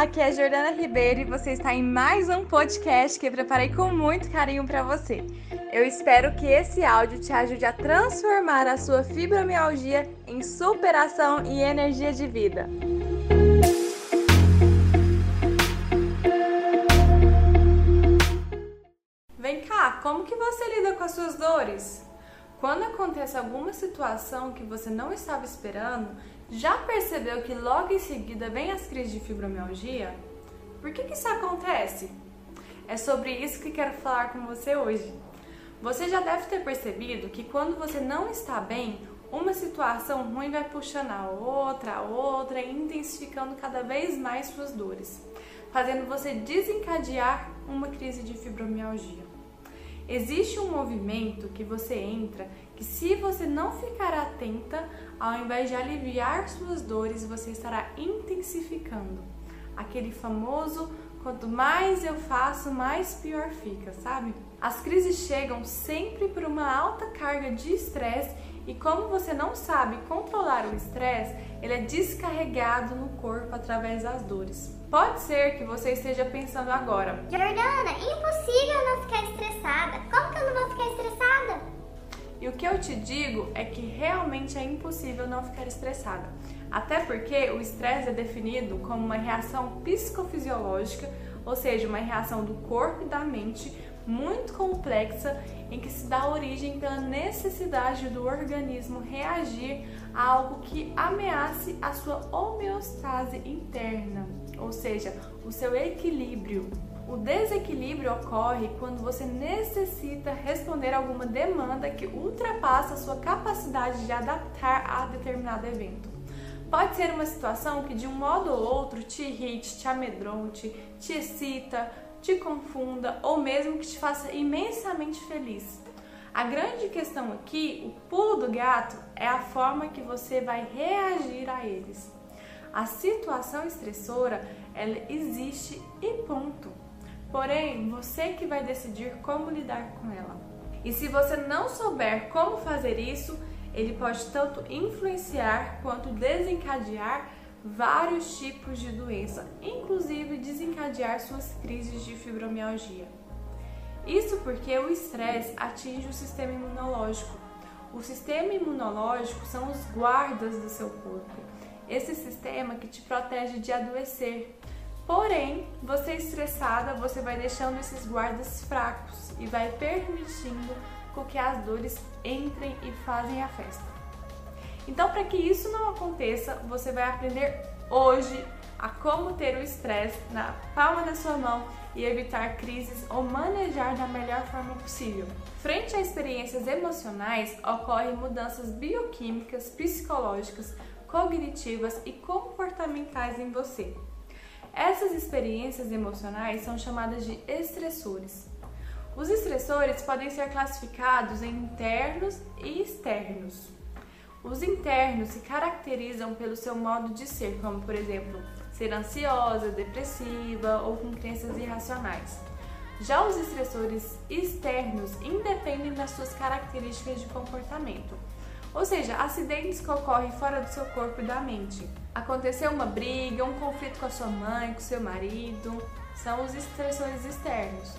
aqui 0.00 0.18
é 0.18 0.32
Jordana 0.32 0.70
Ribeiro 0.70 1.20
e 1.20 1.24
você 1.24 1.52
está 1.52 1.74
em 1.74 1.82
mais 1.82 2.30
um 2.30 2.46
podcast 2.46 3.20
que 3.20 3.26
eu 3.26 3.30
preparei 3.30 3.68
com 3.68 3.92
muito 3.92 4.30
carinho 4.30 4.66
para 4.66 4.82
você. 4.82 5.22
Eu 5.70 5.84
espero 5.84 6.34
que 6.36 6.46
esse 6.46 6.82
áudio 6.82 7.20
te 7.20 7.30
ajude 7.30 7.66
a 7.66 7.72
transformar 7.74 8.66
a 8.66 8.78
sua 8.78 9.04
fibromialgia 9.04 10.08
em 10.26 10.42
superação 10.42 11.44
e 11.44 11.60
energia 11.60 12.14
de 12.14 12.26
vida. 12.26 12.66
Vem 19.38 19.60
cá, 19.66 20.00
como 20.02 20.24
que 20.24 20.34
você 20.34 20.76
lida 20.76 20.94
com 20.94 21.04
as 21.04 21.12
suas 21.12 21.34
dores? 21.36 22.02
Quando 22.58 22.84
acontece 22.84 23.36
alguma 23.36 23.74
situação 23.74 24.54
que 24.54 24.62
você 24.62 24.88
não 24.88 25.12
estava 25.12 25.44
esperando, 25.44 26.08
já 26.50 26.78
percebeu 26.78 27.42
que 27.42 27.54
logo 27.54 27.92
em 27.92 27.98
seguida 27.98 28.50
vem 28.50 28.72
as 28.72 28.86
crises 28.86 29.12
de 29.12 29.20
fibromialgia? 29.20 30.14
Por 30.80 30.92
que, 30.92 31.04
que 31.04 31.14
isso 31.14 31.28
acontece? 31.28 32.10
É 32.88 32.96
sobre 32.96 33.30
isso 33.32 33.62
que 33.62 33.70
quero 33.70 33.94
falar 33.98 34.32
com 34.32 34.46
você 34.46 34.74
hoje. 34.74 35.14
Você 35.80 36.08
já 36.08 36.20
deve 36.20 36.46
ter 36.46 36.64
percebido 36.64 37.28
que 37.28 37.44
quando 37.44 37.78
você 37.78 38.00
não 38.00 38.28
está 38.28 38.60
bem, 38.60 38.98
uma 39.30 39.54
situação 39.54 40.34
ruim 40.34 40.50
vai 40.50 40.64
puxando 40.64 41.12
a 41.12 41.30
outra, 41.30 41.94
a 41.94 42.02
outra, 42.02 42.60
intensificando 42.60 43.54
cada 43.54 43.82
vez 43.82 44.18
mais 44.18 44.46
suas 44.46 44.72
dores, 44.72 45.24
fazendo 45.72 46.08
você 46.08 46.34
desencadear 46.34 47.48
uma 47.68 47.86
crise 47.88 48.22
de 48.22 48.34
fibromialgia. 48.34 49.24
Existe 50.08 50.58
um 50.58 50.68
movimento 50.68 51.48
que 51.50 51.62
você 51.62 51.94
entra 51.94 52.50
que, 52.80 52.84
se 52.84 53.14
você 53.16 53.44
não 53.44 53.72
ficar 53.72 54.14
atenta, 54.14 54.88
ao 55.18 55.34
invés 55.34 55.68
de 55.68 55.76
aliviar 55.76 56.48
suas 56.48 56.80
dores, 56.80 57.26
você 57.26 57.50
estará 57.50 57.90
intensificando 57.94 59.22
aquele 59.76 60.10
famoso 60.10 60.90
quanto 61.22 61.46
mais 61.46 62.02
eu 62.02 62.14
faço, 62.14 62.70
mais 62.70 63.16
pior 63.16 63.50
fica, 63.50 63.92
sabe? 63.92 64.34
As 64.58 64.80
crises 64.80 65.26
chegam 65.26 65.62
sempre 65.62 66.28
por 66.28 66.42
uma 66.42 66.74
alta 66.74 67.06
carga 67.10 67.50
de 67.50 67.70
estresse 67.74 68.34
e 68.66 68.74
como 68.74 69.08
você 69.08 69.34
não 69.34 69.54
sabe 69.54 69.98
controlar 70.08 70.64
o 70.66 70.74
estresse, 70.74 71.36
ele 71.60 71.74
é 71.74 71.80
descarregado 71.82 72.94
no 72.94 73.10
corpo 73.20 73.54
através 73.54 74.04
das 74.04 74.22
dores. 74.22 74.74
Pode 74.90 75.20
ser 75.20 75.58
que 75.58 75.64
você 75.64 75.92
esteja 75.92 76.24
pensando 76.24 76.70
agora: 76.70 77.24
Jordana, 77.30 77.92
impossível 77.92 78.84
não 78.86 79.02
ficar 79.02 79.24
estressada. 79.30 79.98
Como 80.10 80.32
que 80.32 80.38
eu 80.38 80.46
não 80.46 80.60
vou 80.60 80.70
ficar 80.70 80.90
estressada? 80.92 81.29
E 82.40 82.48
o 82.48 82.52
que 82.52 82.66
eu 82.66 82.80
te 82.80 82.96
digo 82.96 83.50
é 83.54 83.64
que 83.64 83.82
realmente 83.82 84.56
é 84.56 84.64
impossível 84.64 85.28
não 85.28 85.44
ficar 85.44 85.66
estressada. 85.66 86.28
Até 86.70 87.00
porque 87.00 87.50
o 87.50 87.60
estresse 87.60 88.08
é 88.08 88.12
definido 88.12 88.78
como 88.78 89.04
uma 89.04 89.16
reação 89.16 89.80
psicofisiológica, 89.82 91.10
ou 91.44 91.54
seja, 91.54 91.86
uma 91.86 91.98
reação 91.98 92.44
do 92.44 92.54
corpo 92.66 93.02
e 93.02 93.08
da 93.08 93.20
mente 93.20 93.76
muito 94.06 94.54
complexa 94.54 95.42
em 95.70 95.78
que 95.78 95.90
se 95.90 96.06
dá 96.06 96.28
origem 96.28 96.80
pela 96.80 97.00
necessidade 97.00 98.08
do 98.08 98.24
organismo 98.24 99.00
reagir 99.00 99.86
a 100.14 100.26
algo 100.26 100.60
que 100.60 100.92
ameace 100.96 101.76
a 101.80 101.92
sua 101.92 102.26
homeostase 102.34 103.36
interna, 103.44 104.26
ou 104.58 104.72
seja, 104.72 105.14
o 105.44 105.52
seu 105.52 105.76
equilíbrio. 105.76 106.70
O 107.10 107.16
desequilíbrio 107.16 108.12
ocorre 108.12 108.70
quando 108.78 109.02
você 109.02 109.24
necessita 109.24 110.30
responder 110.30 110.94
a 110.94 110.98
alguma 110.98 111.26
demanda 111.26 111.90
que 111.90 112.06
ultrapassa 112.06 112.94
a 112.94 112.96
sua 112.96 113.16
capacidade 113.16 114.06
de 114.06 114.12
adaptar 114.12 114.88
a 114.88 115.06
determinado 115.06 115.66
evento. 115.66 116.08
Pode 116.70 116.94
ser 116.94 117.10
uma 117.12 117.26
situação 117.26 117.82
que 117.82 117.94
de 117.94 118.06
um 118.06 118.12
modo 118.12 118.52
ou 118.52 118.62
outro 118.62 119.02
te 119.02 119.22
irrite, 119.22 119.80
te 119.80 119.88
amedronte, 119.88 120.68
te 121.00 121.14
excita, 121.14 121.90
te 122.22 122.36
confunda 122.36 123.18
ou 123.24 123.38
mesmo 123.38 123.78
que 123.78 123.88
te 123.88 123.98
faça 123.98 124.30
imensamente 124.30 125.18
feliz. 125.24 125.82
A 126.32 126.44
grande 126.44 126.90
questão 126.90 127.32
aqui, 127.32 127.92
o 127.92 128.08
pulo 128.08 128.36
do 128.36 128.52
gato, 128.52 128.96
é 129.16 129.26
a 129.26 129.40
forma 129.40 129.88
que 129.88 130.00
você 130.00 130.40
vai 130.40 130.64
reagir 130.72 131.50
a 131.50 131.66
eles. 131.66 132.08
A 132.72 132.86
situação 132.86 133.66
estressora, 133.66 134.48
ela 134.76 134.96
existe 135.08 135.82
e 136.00 136.22
ponto. 136.22 136.79
Porém, 137.30 137.88
você 137.88 138.32
que 138.32 138.46
vai 138.46 138.64
decidir 138.64 139.16
como 139.22 139.50
lidar 139.50 139.92
com 140.00 140.10
ela. 140.10 140.40
E 140.84 140.92
se 140.92 141.08
você 141.08 141.36
não 141.36 141.68
souber 141.68 142.28
como 142.30 142.56
fazer 142.56 142.98
isso, 142.98 143.38
ele 143.74 143.94
pode 143.94 144.24
tanto 144.30 144.64
influenciar 144.72 145.80
quanto 145.82 146.08
desencadear 146.10 147.28
vários 147.64 148.38
tipos 148.38 148.78
de 148.78 148.90
doença, 148.90 149.46
inclusive 149.60 150.38
desencadear 150.38 151.20
suas 151.20 151.54
crises 151.62 152.04
de 152.04 152.16
fibromialgia. 152.16 153.06
Isso 154.06 154.38
porque 154.38 154.76
o 154.78 154.90
estresse 154.90 155.52
atinge 155.56 156.08
o 156.08 156.12
sistema 156.12 156.52
imunológico. 156.52 157.38
O 157.92 158.00
sistema 158.00 158.52
imunológico 158.52 159.44
são 159.44 159.70
os 159.70 159.84
guardas 159.92 160.56
do 160.56 160.68
seu 160.68 160.88
corpo. 160.90 161.30
Esse 161.88 162.14
sistema 162.14 162.76
que 162.76 162.86
te 162.86 163.02
protege 163.02 163.58
de 163.58 163.72
adoecer. 163.72 164.58
Porém, 165.10 165.66
você 165.82 166.12
estressada, 166.12 166.94
você 166.94 167.20
vai 167.20 167.36
deixando 167.36 167.80
esses 167.80 168.06
guardas 168.06 168.62
fracos 168.66 169.32
e 169.40 169.46
vai 169.48 169.68
permitindo 169.72 170.72
com 171.12 171.24
que 171.24 171.36
as 171.36 171.64
dores 171.64 171.98
entrem 172.24 172.76
e 172.80 172.92
fazem 173.04 173.42
a 173.42 173.48
festa. 173.48 173.82
Então, 174.86 175.10
para 175.10 175.24
que 175.24 175.36
isso 175.36 175.68
não 175.72 175.90
aconteça, 175.90 176.62
você 176.68 176.92
vai 176.92 177.02
aprender 177.02 177.60
hoje 177.90 178.46
a 178.78 178.88
como 178.88 179.32
ter 179.32 179.56
o 179.56 179.60
estresse 179.60 180.16
na 180.30 180.54
palma 180.76 181.02
da 181.02 181.16
sua 181.16 181.36
mão 181.36 181.66
e 181.92 182.04
evitar 182.04 182.56
crises 182.56 183.04
ou 183.10 183.24
manejar 183.24 183.96
da 183.96 184.06
melhor 184.06 184.46
forma 184.46 184.76
possível. 184.76 185.26
Frente 185.60 185.96
a 185.96 186.00
experiências 186.00 186.68
emocionais, 186.68 187.58
ocorrem 187.64 188.14
mudanças 188.14 188.70
bioquímicas, 188.70 189.70
psicológicas, 189.70 190.76
cognitivas 191.08 192.00
e 192.06 192.12
comportamentais 192.12 193.40
em 193.40 193.50
você. 193.50 193.92
Essas 194.72 195.12
experiências 195.12 195.90
emocionais 195.90 196.62
são 196.62 196.78
chamadas 196.78 197.24
de 197.24 197.38
estressores. 197.48 198.48
Os 199.16 199.28
estressores 199.28 200.02
podem 200.02 200.30
ser 200.30 200.50
classificados 200.50 201.42
em 201.42 201.50
internos 201.50 202.40
e 202.58 202.80
externos. 202.80 203.68
Os 204.42 204.62
internos 204.62 205.28
se 205.28 205.40
caracterizam 205.40 206.34
pelo 206.34 206.56
seu 206.56 206.74
modo 206.74 207.12
de 207.12 207.26
ser, 207.26 207.58
como 207.60 207.82
por 207.82 207.94
exemplo, 207.94 208.40
ser 208.72 208.92
ansiosa, 208.92 209.68
depressiva 209.70 210.80
ou 210.82 210.96
com 210.96 211.12
crenças 211.12 211.58
irracionais. 211.58 212.38
Já 213.02 213.26
os 213.26 213.36
estressores 213.36 214.18
externos 214.30 215.12
independem 215.20 215.92
das 215.92 216.10
suas 216.12 216.32
características 216.34 217.20
de 217.20 217.26
comportamento, 217.28 218.14
ou 218.72 218.84
seja, 218.84 219.16
acidentes 219.16 219.80
que 219.80 219.90
ocorrem 219.90 220.30
fora 220.32 220.60
do 220.60 220.72
seu 220.72 220.84
corpo 220.86 221.20
e 221.20 221.24
da 221.24 221.40
mente. 221.40 221.86
Aconteceu 222.12 222.72
uma 222.72 222.86
briga, 222.86 223.44
um 223.44 223.54
conflito 223.60 224.00
com 224.00 224.06
a 224.06 224.10
sua 224.10 224.26
mãe, 224.26 224.74
com 224.74 224.80
seu 224.80 225.00
marido, 225.00 225.80
são 226.16 226.44
os 226.44 226.54
estressores 226.56 227.24
externos. 227.24 227.94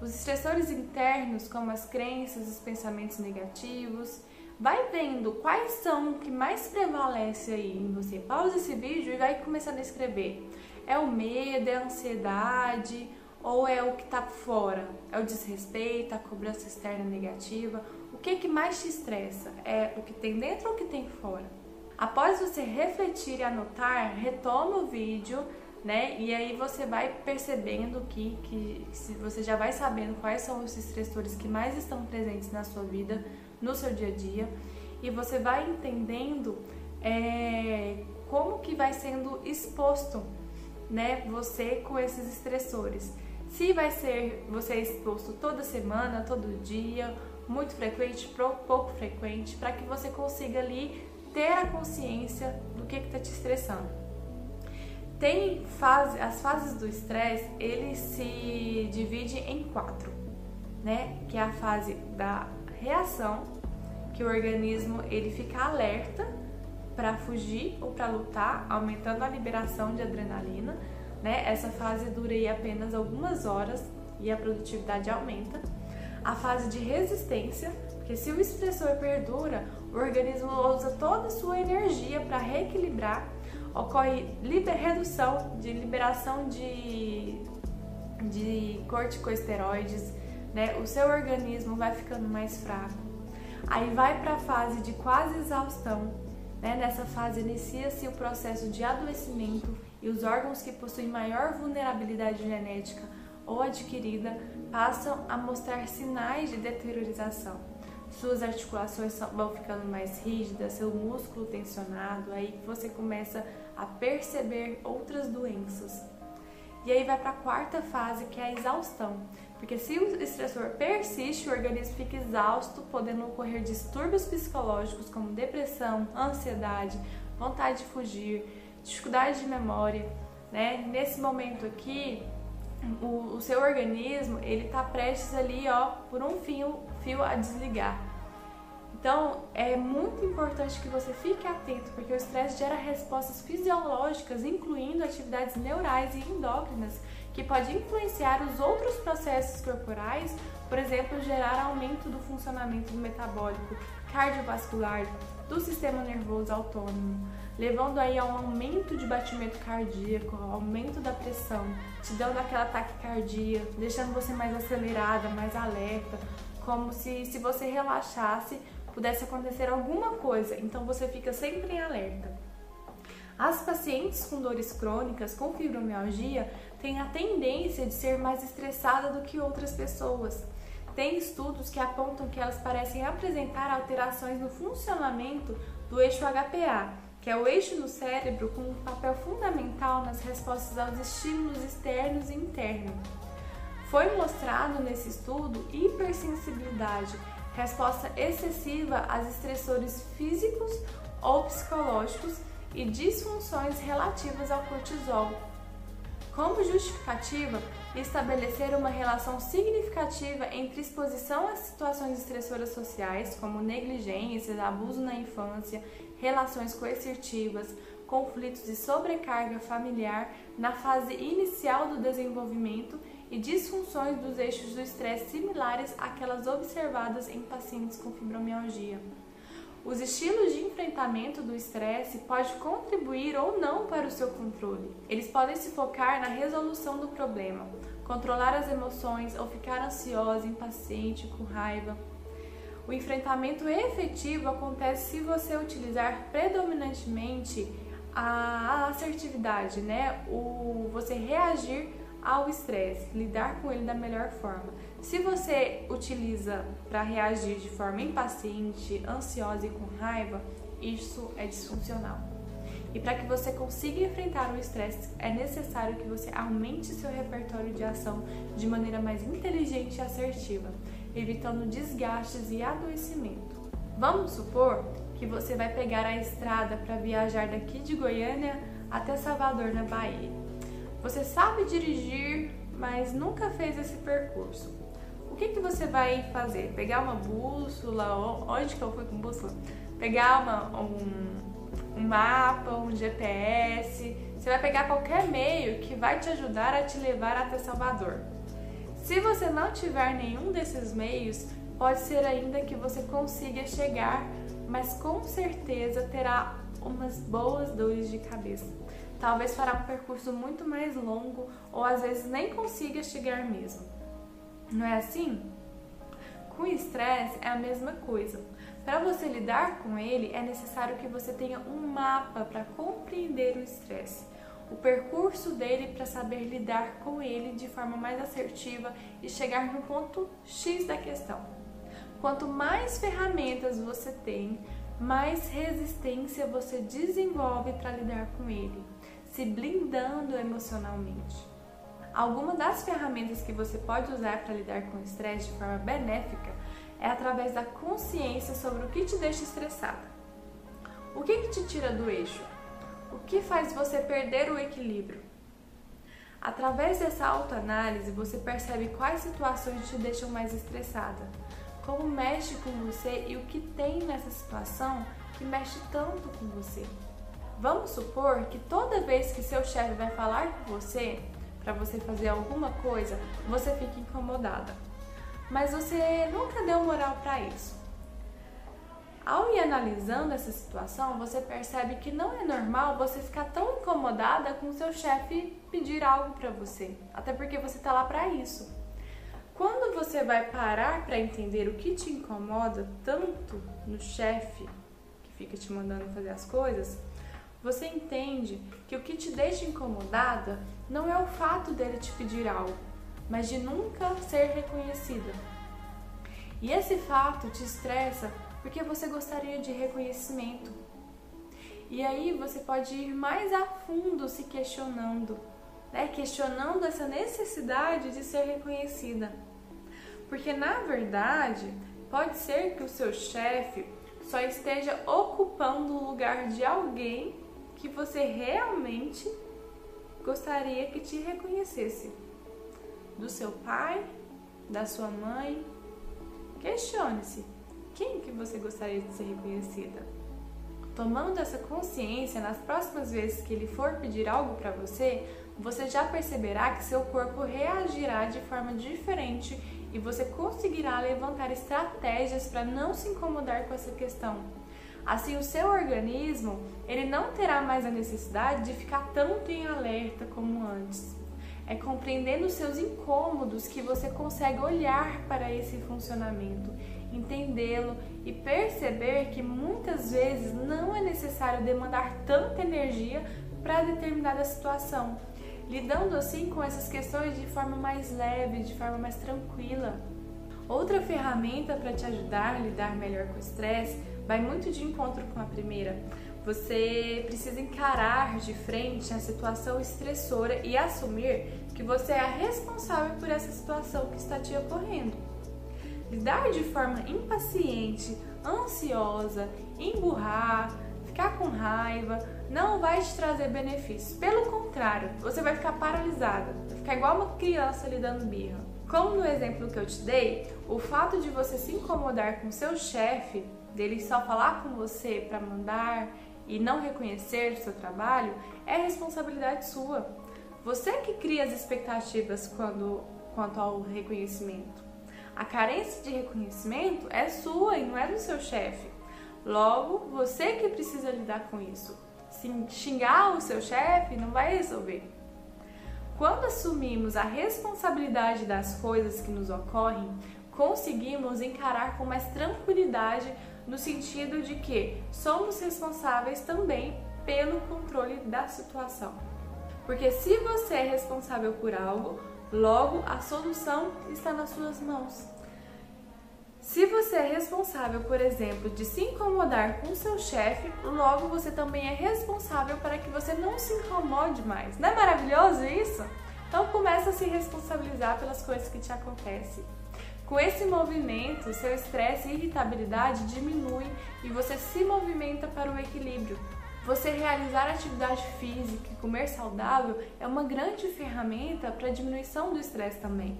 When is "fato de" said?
510.78-511.30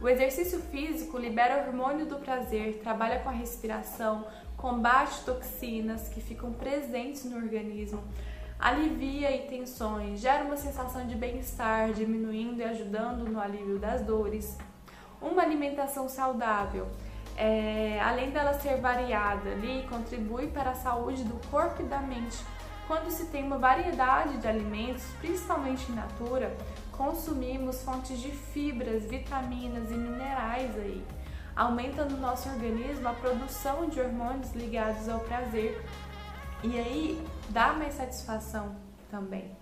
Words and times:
O 0.00 0.08
exercício 0.08 0.60
físico 0.60 1.18
libera 1.18 1.58
o 1.58 1.68
hormônio 1.68 2.06
do 2.06 2.16
prazer, 2.16 2.80
trabalha 2.82 3.18
com 3.18 3.28
a 3.28 3.32
respiração, 3.32 4.26
combate 4.56 5.22
toxinas 5.26 6.08
que 6.08 6.22
ficam 6.22 6.54
presentes 6.54 7.22
no 7.26 7.36
organismo, 7.36 8.02
alivia 8.58 9.28
tensões, 9.46 10.20
gera 10.20 10.44
uma 10.44 10.56
sensação 10.56 11.06
de 11.06 11.16
bem-estar, 11.16 11.92
diminuindo 11.92 12.60
e 12.60 12.64
ajudando 12.64 13.28
no 13.28 13.38
alívio 13.38 13.78
das 13.78 14.00
dores. 14.00 14.56
Uma 15.20 15.42
alimentação 15.42 16.08
saudável, 16.08 16.88
é, 17.36 18.00
além 18.02 18.30
dela 18.30 18.54
ser 18.54 18.80
variada 18.80 19.50
ali, 19.50 19.86
contribui 19.88 20.48
para 20.48 20.70
a 20.70 20.74
saúde 20.74 21.24
do 21.24 21.34
corpo 21.48 21.82
e 21.82 21.84
da 21.84 21.98
mente 21.98 22.38
quando 22.90 23.08
se 23.08 23.26
tem 23.26 23.44
uma 23.44 23.56
variedade 23.56 24.38
de 24.38 24.48
alimentos, 24.48 25.04
principalmente 25.20 25.92
in 25.92 25.94
natura, 25.94 26.52
consumimos 26.90 27.84
fontes 27.84 28.18
de 28.18 28.32
fibras, 28.32 29.04
vitaminas 29.04 29.88
e 29.92 29.94
minerais 29.94 30.76
aí. 30.76 31.06
Aumenta 31.54 32.04
no 32.04 32.16
nosso 32.16 32.48
organismo 32.48 33.06
a 33.06 33.12
produção 33.12 33.88
de 33.88 34.00
hormônios 34.00 34.52
ligados 34.54 35.08
ao 35.08 35.20
prazer 35.20 35.86
e 36.64 36.76
aí 36.80 37.24
dá 37.50 37.74
mais 37.74 37.94
satisfação 37.94 38.74
também. 39.08 39.59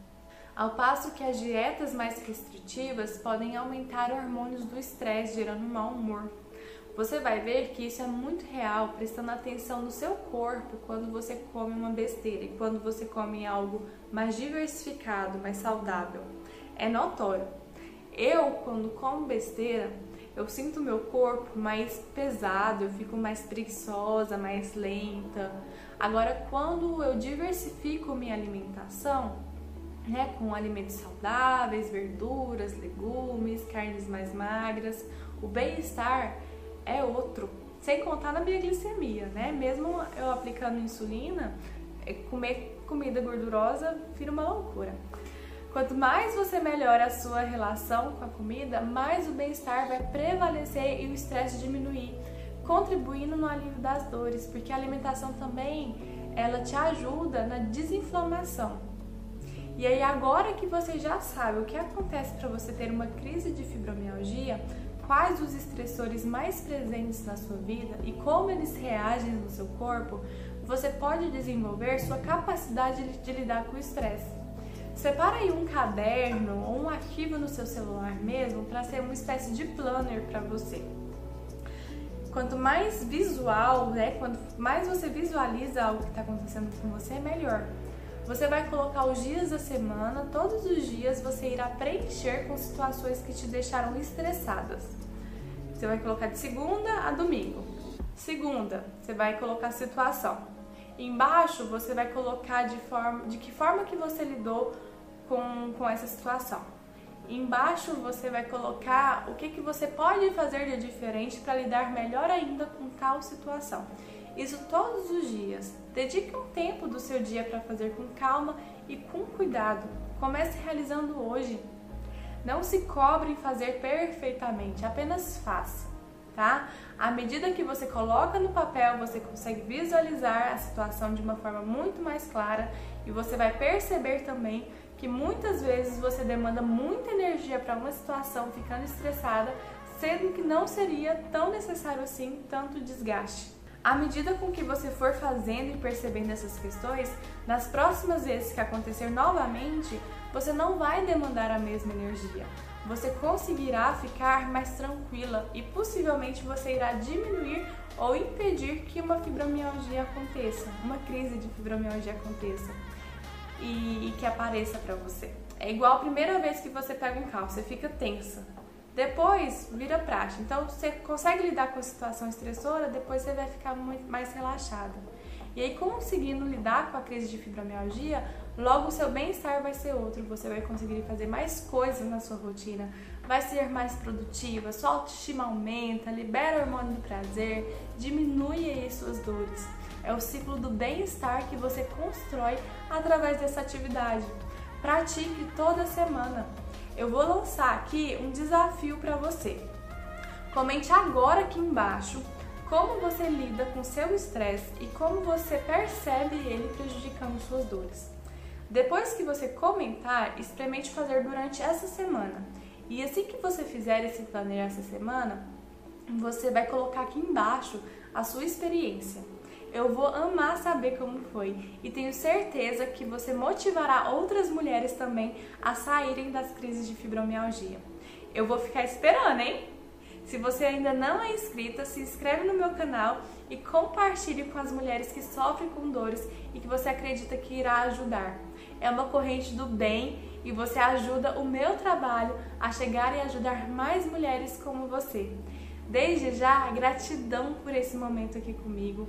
Ao 0.58 0.70
passo 0.70 1.12
que 1.12 1.22
as 1.22 1.38
dietas 1.38 1.94
mais 1.94 2.20
restritivas 2.26 3.16
podem 3.16 3.56
aumentar 3.56 4.10
hormônios 4.10 4.64
do 4.64 4.76
estresse, 4.76 5.36
gerando 5.36 5.60
mau 5.60 5.92
humor. 5.92 6.28
Você 6.96 7.20
vai 7.20 7.38
ver 7.38 7.68
que 7.68 7.86
isso 7.86 8.02
é 8.02 8.08
muito 8.08 8.44
real, 8.44 8.88
prestando 8.96 9.30
atenção 9.30 9.82
no 9.82 9.92
seu 9.92 10.16
corpo 10.16 10.76
quando 10.84 11.12
você 11.12 11.36
come 11.52 11.74
uma 11.74 11.90
besteira 11.90 12.44
e 12.44 12.56
quando 12.58 12.82
você 12.82 13.04
come 13.04 13.46
algo 13.46 13.86
mais 14.10 14.36
diversificado, 14.36 15.38
mais 15.38 15.58
saudável. 15.58 16.22
É 16.74 16.88
notório. 16.88 17.46
Eu, 18.12 18.50
quando 18.64 18.88
como 18.96 19.26
besteira, 19.26 19.92
eu 20.34 20.48
sinto 20.48 20.80
meu 20.80 20.98
corpo 20.98 21.56
mais 21.56 22.04
pesado, 22.16 22.82
eu 22.82 22.90
fico 22.90 23.16
mais 23.16 23.42
preguiçosa, 23.42 24.36
mais 24.36 24.74
lenta. 24.74 25.52
Agora, 26.00 26.48
quando 26.50 27.00
eu 27.00 27.16
diversifico 27.16 28.12
minha 28.12 28.34
alimentação, 28.34 29.46
né, 30.08 30.34
com 30.38 30.54
alimentos 30.54 30.96
saudáveis, 30.96 31.90
verduras, 31.90 32.76
legumes, 32.76 33.64
carnes 33.64 34.08
mais 34.08 34.32
magras, 34.34 35.04
o 35.42 35.46
bem-estar 35.46 36.36
é 36.84 37.04
outro. 37.04 37.48
Sem 37.80 38.04
contar 38.04 38.32
na 38.32 38.40
minha 38.40 38.60
glicemia, 38.60 39.26
né? 39.26 39.52
Mesmo 39.52 40.02
eu 40.16 40.30
aplicando 40.32 40.78
insulina, 40.78 41.54
é 42.04 42.12
comer 42.12 42.82
comida 42.86 43.20
gordurosa 43.20 43.96
vira 44.16 44.32
uma 44.32 44.48
loucura. 44.50 44.94
Quanto 45.72 45.94
mais 45.94 46.34
você 46.34 46.58
melhora 46.58 47.04
a 47.04 47.10
sua 47.10 47.40
relação 47.40 48.12
com 48.12 48.24
a 48.24 48.28
comida, 48.28 48.80
mais 48.80 49.28
o 49.28 49.32
bem-estar 49.32 49.86
vai 49.86 50.02
prevalecer 50.02 51.02
e 51.02 51.06
o 51.06 51.12
estresse 51.12 51.58
diminuir, 51.58 52.18
contribuindo 52.66 53.36
no 53.36 53.46
alívio 53.46 53.78
das 53.78 54.04
dores, 54.04 54.46
porque 54.46 54.72
a 54.72 54.76
alimentação 54.76 55.34
também 55.34 55.94
ela 56.34 56.62
te 56.62 56.74
ajuda 56.74 57.46
na 57.46 57.58
desinflamação. 57.58 58.87
E 59.78 59.86
aí 59.86 60.02
agora 60.02 60.54
que 60.54 60.66
você 60.66 60.98
já 60.98 61.20
sabe 61.20 61.60
o 61.60 61.64
que 61.64 61.76
acontece 61.76 62.34
para 62.34 62.48
você 62.48 62.72
ter 62.72 62.90
uma 62.90 63.06
crise 63.06 63.52
de 63.52 63.62
fibromialgia, 63.62 64.60
quais 65.06 65.40
os 65.40 65.54
estressores 65.54 66.24
mais 66.24 66.60
presentes 66.62 67.24
na 67.24 67.36
sua 67.36 67.56
vida 67.58 67.96
e 68.02 68.10
como 68.12 68.50
eles 68.50 68.76
reagem 68.76 69.30
no 69.30 69.48
seu 69.48 69.66
corpo, 69.78 70.20
você 70.64 70.88
pode 70.88 71.30
desenvolver 71.30 72.00
sua 72.00 72.18
capacidade 72.18 73.04
de 73.18 73.32
lidar 73.32 73.66
com 73.66 73.76
o 73.76 73.78
estresse. 73.78 74.26
Separa 74.96 75.36
aí 75.36 75.52
um 75.52 75.64
caderno 75.64 76.60
ou 76.66 76.82
um 76.82 76.88
arquivo 76.88 77.38
no 77.38 77.46
seu 77.46 77.64
celular 77.64 78.16
mesmo 78.16 78.64
para 78.64 78.82
ser 78.82 79.00
uma 79.00 79.12
espécie 79.12 79.52
de 79.52 79.64
planner 79.64 80.22
para 80.22 80.40
você. 80.40 80.84
Quanto 82.32 82.56
mais 82.56 83.04
visual, 83.04 83.90
né, 83.90 84.16
quanto 84.18 84.40
mais 84.60 84.88
você 84.88 85.08
visualiza 85.08 85.84
algo 85.84 86.02
que 86.02 86.08
está 86.08 86.22
acontecendo 86.22 86.68
com 86.82 86.88
você, 86.88 87.20
melhor. 87.20 87.64
Você 88.28 88.46
vai 88.46 88.68
colocar 88.68 89.06
os 89.06 89.22
dias 89.22 89.48
da 89.48 89.58
semana, 89.58 90.28
todos 90.30 90.66
os 90.66 90.86
dias 90.86 91.22
você 91.22 91.48
irá 91.48 91.66
preencher 91.66 92.46
com 92.46 92.58
situações 92.58 93.22
que 93.22 93.32
te 93.32 93.46
deixaram 93.46 93.96
estressadas. 93.96 94.82
Você 95.72 95.86
vai 95.86 95.98
colocar 95.98 96.26
de 96.26 96.36
segunda 96.36 96.92
a 97.08 97.10
domingo. 97.10 97.64
Segunda, 98.14 98.84
você 99.00 99.14
vai 99.14 99.38
colocar 99.38 99.70
situação. 99.70 100.36
Embaixo 100.98 101.64
você 101.68 101.94
vai 101.94 102.08
colocar 102.08 102.64
de, 102.64 102.76
forma, 102.76 103.26
de 103.28 103.38
que 103.38 103.50
forma 103.50 103.84
que 103.84 103.96
você 103.96 104.24
lidou 104.24 104.76
com, 105.26 105.72
com 105.78 105.88
essa 105.88 106.06
situação. 106.06 106.60
Embaixo 107.30 107.94
você 107.94 108.28
vai 108.28 108.44
colocar 108.44 109.24
o 109.30 109.36
que, 109.36 109.48
que 109.48 109.62
você 109.62 109.86
pode 109.86 110.32
fazer 110.32 110.66
de 110.66 110.86
diferente 110.86 111.40
para 111.40 111.54
lidar 111.54 111.92
melhor 111.92 112.30
ainda 112.30 112.66
com 112.66 112.90
tal 112.90 113.22
situação. 113.22 113.86
Isso 114.38 114.56
todos 114.70 115.10
os 115.10 115.28
dias. 115.28 115.74
Dedique 115.92 116.34
um 116.36 116.44
tempo 116.50 116.86
do 116.86 117.00
seu 117.00 117.20
dia 117.20 117.42
para 117.42 117.60
fazer 117.60 117.96
com 117.96 118.06
calma 118.14 118.56
e 118.88 118.96
com 118.96 119.26
cuidado. 119.26 119.84
Comece 120.20 120.56
realizando 120.58 121.20
hoje. 121.20 121.60
Não 122.44 122.62
se 122.62 122.82
cobre 122.82 123.32
em 123.32 123.36
fazer 123.36 123.80
perfeitamente, 123.80 124.86
apenas 124.86 125.38
faça, 125.38 125.88
tá? 126.36 126.68
À 126.96 127.10
medida 127.10 127.50
que 127.50 127.64
você 127.64 127.86
coloca 127.86 128.38
no 128.38 128.50
papel, 128.50 128.96
você 128.98 129.18
consegue 129.18 129.62
visualizar 129.62 130.52
a 130.52 130.56
situação 130.56 131.14
de 131.14 131.20
uma 131.20 131.34
forma 131.34 131.62
muito 131.62 132.00
mais 132.00 132.30
clara 132.30 132.70
e 133.04 133.10
você 133.10 133.36
vai 133.36 133.52
perceber 133.58 134.20
também 134.20 134.70
que 134.96 135.08
muitas 135.08 135.62
vezes 135.62 135.98
você 135.98 136.22
demanda 136.22 136.62
muita 136.62 137.10
energia 137.10 137.58
para 137.58 137.74
uma 137.74 137.90
situação 137.90 138.52
ficando 138.52 138.84
estressada, 138.84 139.52
sendo 139.98 140.32
que 140.32 140.42
não 140.42 140.68
seria 140.68 141.16
tão 141.32 141.50
necessário 141.50 142.02
assim 142.02 142.44
tanto 142.48 142.80
desgaste. 142.80 143.57
À 143.82 143.94
medida 143.94 144.34
com 144.34 144.50
que 144.50 144.62
você 144.62 144.88
for 144.90 145.14
fazendo 145.14 145.74
e 145.74 145.78
percebendo 145.78 146.30
essas 146.30 146.58
questões, 146.58 147.10
nas 147.46 147.68
próximas 147.68 148.24
vezes 148.24 148.52
que 148.52 148.60
acontecer 148.60 149.08
novamente, 149.08 149.98
você 150.32 150.52
não 150.52 150.78
vai 150.78 151.06
demandar 151.06 151.50
a 151.50 151.58
mesma 151.58 151.92
energia. 151.92 152.44
Você 152.86 153.10
conseguirá 153.12 153.94
ficar 153.94 154.50
mais 154.50 154.72
tranquila 154.72 155.48
e 155.54 155.62
possivelmente 155.62 156.42
você 156.42 156.74
irá 156.74 156.92
diminuir 156.94 157.66
ou 157.96 158.16
impedir 158.16 158.82
que 158.82 159.00
uma 159.00 159.20
fibromialgia 159.20 160.02
aconteça, 160.02 160.70
uma 160.84 160.98
crise 160.98 161.36
de 161.38 161.48
fibromialgia 161.48 162.12
aconteça 162.12 162.72
e, 163.60 164.14
que 164.18 164.26
apareça 164.26 164.78
para 164.78 164.94
você. 164.94 165.32
É 165.58 165.70
igual 165.70 165.94
a 165.94 165.98
primeira 165.98 166.38
vez 166.38 166.60
que 166.60 166.68
você 166.68 166.94
pega 166.94 167.18
um 167.18 167.28
carro, 167.28 167.50
você 167.50 167.62
fica 167.62 167.88
tensa. 167.88 168.46
Depois 168.98 169.68
vira 169.70 169.96
prática. 169.96 170.42
Então 170.42 170.64
você 170.64 170.90
consegue 170.90 171.44
lidar 171.44 171.68
com 171.68 171.78
a 171.78 171.82
situação 171.84 172.28
estressora, 172.28 172.88
depois 172.88 173.22
você 173.22 173.32
vai 173.32 173.46
ficar 173.46 173.76
muito 173.76 174.10
mais 174.10 174.34
relaxada. 174.34 174.96
E 175.54 175.62
aí, 175.62 175.76
conseguindo 175.76 176.44
lidar 176.44 176.90
com 176.90 176.96
a 176.96 177.00
crise 177.00 177.28
de 177.28 177.38
fibromialgia, 177.38 178.24
logo 178.56 178.88
o 178.88 178.90
seu 178.90 179.08
bem-estar 179.08 179.62
vai 179.62 179.72
ser 179.72 179.94
outro. 179.94 180.24
Você 180.24 180.48
vai 180.48 180.62
conseguir 180.62 181.02
fazer 181.02 181.28
mais 181.28 181.60
coisas 181.60 182.04
na 182.10 182.18
sua 182.18 182.38
rotina, 182.38 182.92
vai 183.24 183.40
ser 183.40 183.68
mais 183.68 183.94
produtiva, 183.94 184.72
sua 184.72 184.90
autoestima 184.90 185.44
aumenta, 185.44 186.10
libera 186.10 186.58
o 186.58 186.60
hormônio 186.62 186.94
do 186.94 187.00
prazer, 187.00 187.72
diminui 187.96 188.68
aí 188.68 188.90
suas 188.90 189.20
dores. 189.20 189.64
É 190.02 190.12
o 190.12 190.20
ciclo 190.20 190.56
do 190.56 190.70
bem-estar 190.70 191.48
que 191.48 191.54
você 191.54 191.84
constrói 191.96 192.58
através 192.90 193.38
dessa 193.38 193.60
atividade. 193.60 194.26
Pratique 194.82 195.48
toda 195.54 195.86
semana. 195.86 196.48
Eu 196.98 197.08
vou 197.08 197.22
lançar 197.22 197.76
aqui 197.76 198.18
um 198.20 198.32
desafio 198.32 198.96
para 198.96 199.14
você. 199.14 199.56
Comente 200.52 200.92
agora 200.92 201.42
aqui 201.42 201.60
embaixo 201.60 202.20
como 202.68 203.00
você 203.00 203.28
lida 203.28 203.64
com 203.66 203.84
seu 203.84 204.12
estresse 204.12 204.72
e 204.80 204.86
como 204.88 205.20
você 205.20 205.58
percebe 205.58 206.34
ele 206.34 206.68
prejudicando 206.76 207.40
suas 207.48 207.66
dores. 207.66 208.10
Depois 208.68 209.14
que 209.14 209.22
você 209.22 209.46
comentar, 209.46 210.40
experimente 210.40 210.90
fazer 210.90 211.22
durante 211.22 211.62
essa 211.62 211.86
semana. 211.86 212.44
E 212.90 213.00
assim 213.00 213.22
que 213.26 213.36
você 213.36 213.62
fizer 213.62 214.04
esse 214.04 214.22
planner 214.22 214.66
essa 214.66 214.82
semana, 214.82 215.46
você 216.18 216.50
vai 216.50 216.66
colocar 216.66 217.02
aqui 217.02 217.20
embaixo 217.20 217.80
a 218.12 218.24
sua 218.24 218.44
experiência. 218.44 219.22
Eu 219.78 219.94
vou 219.94 220.08
amar 220.08 220.56
saber 220.56 220.98
como 220.98 221.20
foi 221.32 221.56
e 221.84 221.88
tenho 221.88 222.12
certeza 222.12 222.84
que 222.84 223.04
você 223.04 223.32
motivará 223.32 224.10
outras 224.10 224.50
mulheres 224.50 224.94
também 224.94 225.36
a 225.62 225.72
saírem 225.72 226.32
das 226.32 226.50
crises 226.50 226.88
de 226.88 226.96
fibromialgia. 226.96 227.78
Eu 228.34 228.44
vou 228.44 228.58
ficar 228.58 228.82
esperando, 228.84 229.40
hein? 229.40 229.68
Se 230.24 230.36
você 230.36 230.64
ainda 230.64 230.92
não 230.92 231.22
é 231.22 231.32
inscrita, 231.32 231.84
se 231.84 232.00
inscreve 232.00 232.44
no 232.44 232.54
meu 232.54 232.70
canal 232.70 233.20
e 233.48 233.56
compartilhe 233.56 234.46
com 234.50 234.58
as 234.58 234.72
mulheres 234.72 235.12
que 235.12 235.22
sofrem 235.22 235.68
com 235.68 235.90
dores 235.90 236.28
e 236.52 236.58
que 236.58 236.66
você 236.66 236.88
acredita 236.88 237.36
que 237.36 237.54
irá 237.54 237.82
ajudar. 237.82 238.36
É 238.80 238.90
uma 238.90 239.04
corrente 239.04 239.54
do 239.54 239.64
bem 239.64 240.18
e 240.44 240.50
você 240.50 240.80
ajuda 240.80 241.38
o 241.38 241.44
meu 241.44 241.76
trabalho 241.76 242.34
a 242.58 242.72
chegar 242.72 243.16
e 243.16 243.20
ajudar 243.20 243.68
mais 243.68 244.04
mulheres 244.04 244.60
como 244.60 244.88
você. 244.88 245.32
Desde 245.88 246.32
já, 246.32 246.68
gratidão 246.72 247.54
por 247.62 247.72
esse 247.72 247.96
momento 247.96 248.36
aqui 248.36 248.52
comigo. 248.52 249.08